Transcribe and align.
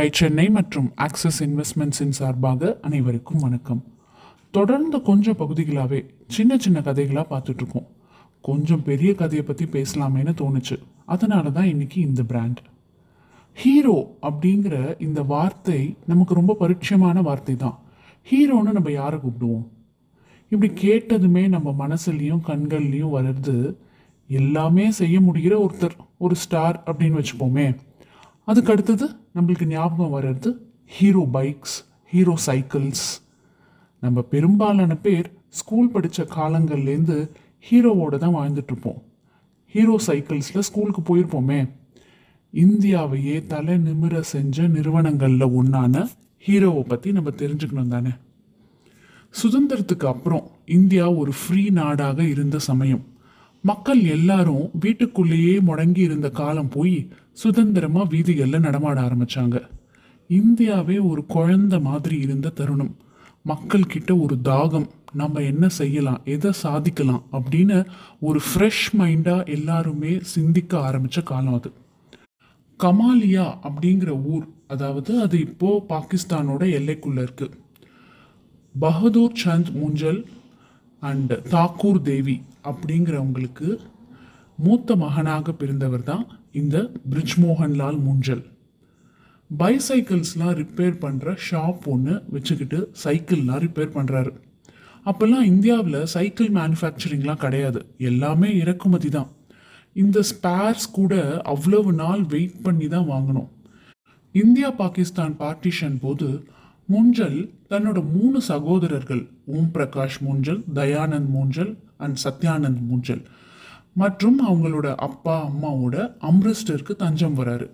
Tie 0.00 0.10
Chennai 0.12 0.50
மற்றும் 0.50 0.92
axis 0.94 1.44
இன்வெஸ்ட்மெண்ட்ஸின் 1.44 2.08
சார்பாக 2.08 2.78
அனைவருக்கும் 2.82 3.38
வணக்கம். 3.38 3.84
தொடர்ந்து 4.50 5.02
கொஞ்சம் 5.02 5.36
பகுதிகளாகவே 5.38 6.04
சின்ன 6.26 6.56
சின்ன 6.56 6.80
கதைகளாக 6.80 7.26
பார்த்துட்டு 7.30 7.60
இருக்கோம் 7.62 7.86
கொஞ்சம் 8.40 8.82
பெரிய 8.82 9.14
கதையை 9.14 9.46
பற்றி 9.46 9.64
பேசலாமேன்னு 9.64 10.34
தோணுச்சு. 10.40 10.78
அதனால 11.04 11.50
தான் 11.50 11.64
இன்னைக்கு 11.64 12.00
இந்த 12.00 12.22
பிராண்ட் 12.22 12.60
ஹீரோ 13.52 14.16
அப்படிங்கிற 14.22 15.00
இந்த 15.00 15.22
வார்த்தை 15.22 15.96
நமக்கு 16.06 16.34
ரொம்ப 16.34 16.56
பரிச்சயமான 16.60 17.22
வார்த்தை 17.22 17.56
தான். 17.56 17.78
ஹீரோன்னு 18.30 18.72
நம்ம 18.72 18.90
யாரை 18.90 19.18
கூப்பிடுவோம்? 19.18 19.66
இப்படி 20.48 20.72
கேட்டதுமே 20.88 21.48
நம்ம 21.48 21.88
மனசுலையும் 21.88 22.46
கண்கள்லையும் 22.46 23.14
வர்றது 23.18 23.76
எல்லாமே 24.28 24.90
செய்ய 24.90 25.20
முடிகிற 25.20 25.66
ஒருத்தர் 25.66 25.96
ஒரு 26.18 26.34
ஸ்டார் 26.34 26.82
அப்படின்னு 26.86 27.22
வச்சுப்போமே. 27.22 27.76
அதுக்கு 28.44 28.72
அடுத்தது? 28.72 29.19
நம்மளுக்கு 29.34 29.64
ஞாபகம் 29.64 30.14
வர்றது 30.14 30.56
ஹீரோ 30.86 31.28
பைக்ஸ் 31.32 31.76
ஹீரோ 32.10 32.34
சைக்கிள்ஸ். 32.46 33.06
நம்ம 34.00 34.22
பெரும்பாலான 34.22 34.96
பேர் 34.96 35.30
ஸ்கூல் 35.48 35.88
படித்த 35.88 36.26
காலங்கள்லேருந்து 36.36 37.30
ஹீரோவோட 37.70 38.16
தான் 38.16 38.34
வாழ்ந்துட்டு 38.34 38.72
இருப்போம். 38.72 39.02
ஹீரோ 39.66 39.96
சைக்கிள்ஸில் 40.06 40.66
ஸ்கூலுக்கு 40.68 41.02
போயிருப்போமே. 41.02 41.70
இந்தியாவையே 42.54 43.46
தலை 43.46 43.74
நிமிர 43.74 44.20
செஞ்ச 44.20 44.66
நிறுவனங்களில் 44.66 45.54
ஒன்றான 45.58 46.08
ஹீரோவை 46.46 46.82
பற்றி 46.88 47.12
நம்ம 47.12 47.30
தெரிஞ்சுக்கணும் 47.30 47.88
தானே? 47.88 48.10
சுதந்திரத்துக்கு 49.42 50.06
அப்புறம் 50.06 50.50
இந்தியா 50.64 51.10
ஒரு 51.10 51.32
ஃப்ரீ 51.32 51.70
நாடாக 51.70 52.22
இருந்த 52.22 52.58
சமயம். 52.58 53.04
மக்கள் 53.62 54.04
எல்லாரும் 54.04 54.70
வீட்டுக்குள்ளேயே 54.80 55.60
முடங்கி 55.60 55.98
இருந்த 55.98 56.30
காலம் 56.30 56.68
போய் 56.68 57.08
சுதந்திரமா 57.32 58.02
வீதிகளில் 58.02 58.60
நடமாட 58.60 59.00
ஆரம்பிச்சாங்க. 59.00 59.66
இந்தியாவே 60.28 60.98
ஒரு 60.98 61.26
குழந்தை 61.26 61.80
மாதிரி 61.80 62.18
இருந்த 62.18 62.48
தருணம். 62.48 62.96
மக்கள் 63.42 63.82
கிட்ட 63.82 64.16
ஒரு 64.16 64.36
தாகம் 64.44 64.86
நம்ம 65.12 65.40
என்ன 65.40 65.68
செய்யலாம்? 65.68 66.20
எதை 66.24 66.52
சாதிக்கலாம்? 66.52 67.24
அப்படின்னு 67.32 67.86
ஒரு 68.20 68.40
ஃப்ரெஷ் 68.54 68.96
மைண்டா 68.98 69.46
எல்லாருமே 69.46 70.18
சிந்திக்க 70.20 70.78
ஆரம்பிச்ச 70.78 71.22
காலம் 71.22 71.54
அது. 71.54 71.72
கமாலியா 72.82 73.58
அப்படிங்கிற 73.62 74.22
ஊர் 74.24 74.48
அதாவது 74.66 75.20
அது 75.20 75.40
இப்போ 75.40 75.84
பாகிஸ்தானோட 75.88 76.62
எல்லைக்குள்ள 76.62 77.22
இருக்கு. 77.22 77.50
பகதூர் 78.78 79.32
சந்த் 79.44 79.72
மூஞ்சல் 79.72 80.24
அண்ட் 81.02 81.32
தாக்கூர் 81.54 82.02
தேவி 82.02 82.36
அப்படிங்கிறவங்களுக்கு 82.64 83.68
மூத்த 84.58 84.96
மகனாக 84.96 85.52
பிறந்தவர் 85.52 86.02
தான் 86.02 86.24
இந்த 86.60 86.76
பிரிஜ்மோகன்லால் 87.12 87.98
மூஞ்சல் 88.06 88.44
பைசைக்கிள்ஸ்லாம் 89.50 90.56
ரிப்பேர் 90.60 90.96
பண்ணுற 91.04 91.36
ஷாப் 91.46 91.86
ஒன்று 91.92 92.14
வச்சுக்கிட்டு 92.34 92.78
சைக்கிள்லாம் 93.04 93.62
ரிப்பேர் 93.66 93.96
பண்ணுறாரு 93.96 94.32
அப்போல்லாம் 95.06 95.46
இந்தியாவில் 95.52 96.06
சைக்கிள் 96.14 96.50
மேனுஃபேக்சரிங்லாம் 96.56 97.42
கிடையாது. 97.44 97.80
எல்லாமே 98.10 98.48
இறக்குமதி 98.62 99.08
தான். 99.08 99.30
இந்த 99.96 100.18
ஸ்பேர்ஸ் 100.30 100.86
கூட 100.98 101.14
அவ்வளவு 101.52 101.92
நாள் 101.92 102.22
வெயிட் 102.34 102.58
பண்ணி 102.62 102.88
தான் 102.88 103.08
வாங்கணும். 103.12 103.48
இந்தியா 104.34 104.70
பாகிஸ்தான் 104.82 105.34
பார்ட்டிஷன் 105.42 105.96
போது 106.00 106.28
மூஞ்சல் 106.90 107.48
தன்னோட 107.70 108.12
மூணு 108.12 108.40
சகோதரர்கள். 108.40 109.28
ஓம் 109.46 109.70
பிரகாஷ் 109.74 110.18
மூஞ்சல் 110.24 110.62
தயானந்த் 110.74 111.28
மூஞ்சல் 111.34 111.76
அண்ட் 111.96 112.18
சத்யானந்த் 112.24 112.82
மூஞ்சல். 112.90 113.24
மற்றும் 113.94 114.48
அவங்களோட 114.48 114.94
அப்பா 114.94 115.48
அம்மாவோட 115.48 116.14
அம்ரிஸ்டருக்கு 116.20 116.96
தஞ்சம் 116.96 117.38
வராரு. 117.38 117.70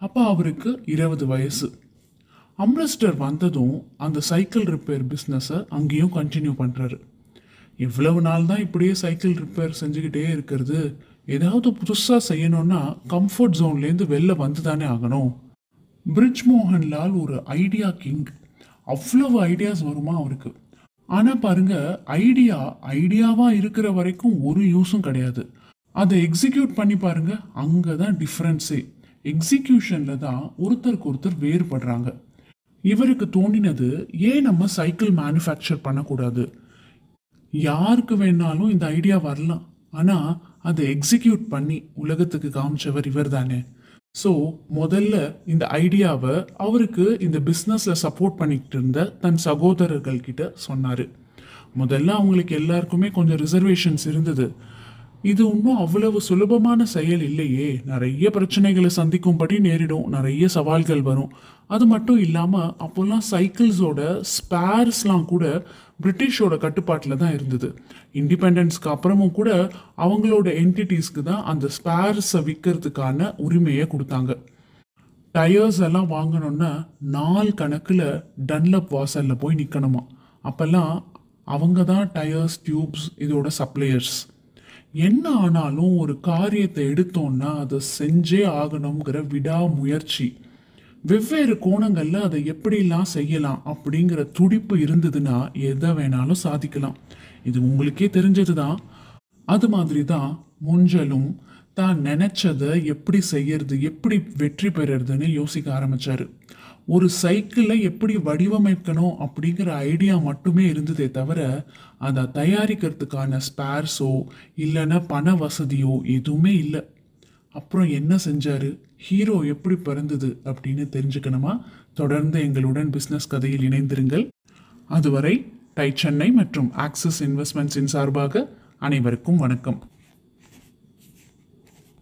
அப்போ 0.00 0.24
அவருக்கு 0.24 0.82
இருபது 0.84 1.26
வயசு. 1.26 1.78
அம்ரிஸ்டர் 2.58 3.16
வந்ததும் 3.16 3.82
அந்த 3.96 4.20
சைக்கிள் 4.20 4.62
ரிப்பேர் 4.62 5.14
பிஸ்னஸை 5.14 5.66
அங்கேயும் 5.68 6.12
கண்டினியூ 6.14 6.54
பண்ணுறாரு 6.58 7.00
இவ்வளவு 7.76 8.20
நாள் 8.20 8.46
தான் 8.46 8.60
இப்படியே 8.60 8.94
சைக்கிள் 8.94 9.32
ரிப்பேர் 9.32 9.74
செஞ்சுக்கிட்டே 9.80 10.30
இருக்கிறது. 10.30 10.96
ஏதாவது 11.26 11.70
புதுசாக 11.70 12.20
செய்யணும்னா 12.28 12.96
கம்ஃபர்ட் 13.08 13.56
ஜோன்லேருந்து 13.60 14.04
வெளில 14.14 14.36
வந்து 14.36 14.62
தானே 14.62 14.84
ஆகணும். 14.84 15.34
பிரிட்ஜ் 16.14 16.44
மோகன்லால் 16.48 17.22
ஒரு 17.22 17.44
ஐடியா 17.44 17.90
கிங். 17.90 18.24
அவ்வளவு 18.92 19.36
ஐடியாஸ் 19.50 19.82
வருமா 19.88 20.14
அவருக்கு? 20.20 20.50
ஆனால் 21.08 21.42
பாருங்க 21.44 21.74
ஐடியா 22.24 22.58
ஐடியாவாக 22.98 23.58
இருக்கிற 23.60 23.86
வரைக்கும் 23.98 24.36
ஒரு 24.48 24.62
யூஸும் 24.74 25.06
கிடையாது. 25.08 25.42
அதை 25.94 26.16
எக்ஸிக்யூட் 26.26 26.72
பண்ணி 26.78 26.96
பாருங்க 27.04 27.32
அங்கே 27.62 27.94
தான் 28.02 28.16
டிஃப்ரென்ஸே 28.22 28.80
எக்ஸிக்யூஷனில் 29.32 30.22
தான் 30.26 30.42
ஒருத்தருக்கு 30.64 31.08
ஒருத்தர் 31.10 31.40
வேறுபடுறாங்க. 31.46 32.08
இவருக்கு 32.84 33.26
தோணினது 33.36 33.88
ஏன் 34.30 34.46
நம்ம 34.48 34.68
சைக்கிள் 34.76 35.10
மேனுஃபேக்சர் 35.22 35.84
பண்ணக்கூடாது? 35.86 36.44
யாருக்கு 37.52 38.14
வேணாலும் 38.22 38.72
இந்த 38.74 38.86
ஐடியா 38.98 39.16
வரலாம். 39.26 39.64
ஆனால் 39.98 40.30
அதை 40.68 40.84
எக்ஸிக்யூட் 40.94 41.44
பண்ணி 41.52 41.76
உலகத்துக்கு 42.02 42.48
காமிச்சவர் 42.56 43.08
இவர் 43.10 43.30
தானே 43.36 43.58
ஸோ 44.14 44.30
முதல்ல 44.74 45.36
இந்த 45.46 45.68
ஐடியாவை 45.72 46.48
அவருக்கு 46.56 47.16
இந்த 47.20 47.38
பிஸ்னஸில் 47.38 48.00
சப்போர்ட் 48.02 48.36
பண்ணிக்கிட்டு 48.36 48.78
இருந்த 48.78 49.04
தன் 49.20 49.36
சகோதரர்கள் 49.36 50.20
கிட்ட 50.20 50.52
சொன்னார். 50.54 51.08
முதல்ல 51.78 52.08
அவங்களுக்கு 52.08 52.54
எல்லாருக்குமே 52.54 53.08
கொஞ்சம் 53.08 53.36
ரிசர்வேஷன்ஸ் 53.36 54.06
இருந்தது. 54.06 54.52
இது 55.22 55.44
இன்னும் 55.50 55.76
அவ்வளவு 55.76 56.20
சுலபமான 56.20 56.84
செயல் 56.84 57.22
இல்லையே. 57.22 57.80
நிறைய 57.84 58.30
பிரச்சனைகளை 58.34 58.86
சந்திக்கும்படி 58.86 59.58
நேரிடும். 59.58 60.08
நிறைய 60.08 60.48
சவால்கள் 60.48 61.02
வரும். 61.02 61.32
அது 61.70 61.84
மட்டும் 61.86 62.20
இல்லாமல் 62.26 62.70
அப்போல்லாம் 62.84 63.24
சைக்கிள்ஸோட 63.30 64.00
ஸ்பேர்ஸ்லாம் 64.34 65.26
கூட 65.32 65.44
பிரிட்டிஷோட 66.04 66.54
கட்டுப்பாட்டில் 66.64 67.20
தான் 67.22 67.34
இருந்தது. 67.36 67.68
இண்டிபெண்டன்ஸ்க்கு 68.20 68.88
அப்புறமும் 68.94 69.36
கூட 69.38 69.50
அவங்களோட 70.04 70.46
என்டிட்டிஸ்க்கு 70.62 71.22
தான் 71.30 71.42
அந்த 71.52 71.68
ஸ்பேர்ஸை 71.76 72.40
விற்கிறதுக்கான 72.48 73.28
உரிமையை 73.46 73.84
கொடுத்தாங்க. 73.94 74.32
டயர்ஸ் 75.34 75.80
எல்லாம் 75.88 76.10
வாங்கணும்னா 76.16 76.72
நாள் 77.16 77.52
கணக்கில் 77.60 78.06
டன்லப் 78.50 78.92
வாசலில் 78.96 79.40
போய் 79.42 79.58
நிற்கணுமா 79.60 80.02
அப்போல்லாம் 80.44 80.94
அவங்க 81.54 81.80
தான் 81.92 82.06
டயர்ஸ் 82.16 82.60
டியூப்ஸ் 82.66 83.06
இதோட 83.24 83.48
சப்ளையர்ஸ் 83.60 84.16
என்ன 85.06 85.24
ஆனாலும் 85.44 85.92
ஒரு 86.02 86.14
காரியத்தை 86.28 86.84
எடுத்தோன்னா 86.92 87.50
அதை 87.62 87.78
செஞ்சே 87.96 88.40
ஆகணுங்கிற 88.60 89.18
விடாமுயற்சி. 89.32 90.26
வெவ்வேறு 91.04 91.54
கோணங்களில் 91.58 92.24
அதை 92.26 92.38
எப்படிலாம் 92.52 93.12
செய்யலாம் 93.12 93.60
அப்படிங்கிற 93.72 94.20
துடிப்பு 94.32 94.74
இருந்ததுன்னா 94.76 95.36
எதை 95.70 95.90
வேணாலும் 95.90 96.42
சாதிக்கலாம். 96.46 96.96
இது 97.44 97.58
உங்களுக்கே 97.68 98.06
தெரிஞ்சது 98.06 98.52
தான் 98.52 98.76
அது 99.44 99.68
மாதிரி 99.68 100.04
தான் 100.04 100.30
முஞ்சலும் 100.66 101.30
தான் 101.74 101.98
நினச்சதை 102.06 102.72
எப்படி 102.84 103.20
செய்யறது 103.20 103.74
எப்படி 103.90 104.16
வெற்றி 104.36 104.68
பெறறதுன்னு 104.68 105.28
யோசிக்க 105.32 105.72
ஆரம்பித்தார் 105.74 106.24
ஒரு 106.86 107.08
சைக்கிளை 107.22 107.76
எப்படி 107.90 108.14
வடிவமைக்கணும் 108.28 109.16
அப்படிங்கிற 109.24 109.70
ஐடியா 109.90 110.14
மட்டுமே 110.28 110.64
இருந்ததே 110.68 111.10
தவிர 111.10 111.40
அதை 111.98 112.22
தயாரிக்கிறதுக்கான 112.38 113.40
ஸ்பேர்ஸோ 113.48 114.12
இல்லைன்னா 114.64 115.00
பண 115.06 115.34
வசதியோ 115.44 115.94
எதுவுமே 116.16 116.54
இல்லை. 116.64 116.82
அப்புறம் 117.54 117.88
என்ன 117.88 118.18
செஞ்சார்? 118.28 118.70
ஹீரோ 119.00 119.40
எப்படி 119.40 119.76
பிறந்தது 119.76 120.40
அப்படின்னு 120.44 120.84
தெரிஞ்சுக்கணுமா? 120.96 121.52
தொடர்ந்து 121.94 122.40
எங்களுடன் 122.40 122.90
பிஸ்னஸ் 122.90 123.28
கதையில் 123.28 123.68
இணைந்திருங்கள். 123.68 124.28
அதுவரை 124.88 125.52
டை 125.74 125.92
சென்னை 125.94 126.30
மற்றும் 126.30 126.72
ஆக்சிஸ் 126.72 127.24
இன்வெஸ்ட்மெண்ட்ஸின் 127.24 127.92
சார்பாக 127.94 128.48
அனைவருக்கும் 128.78 129.36
வணக்கம். 129.36 129.78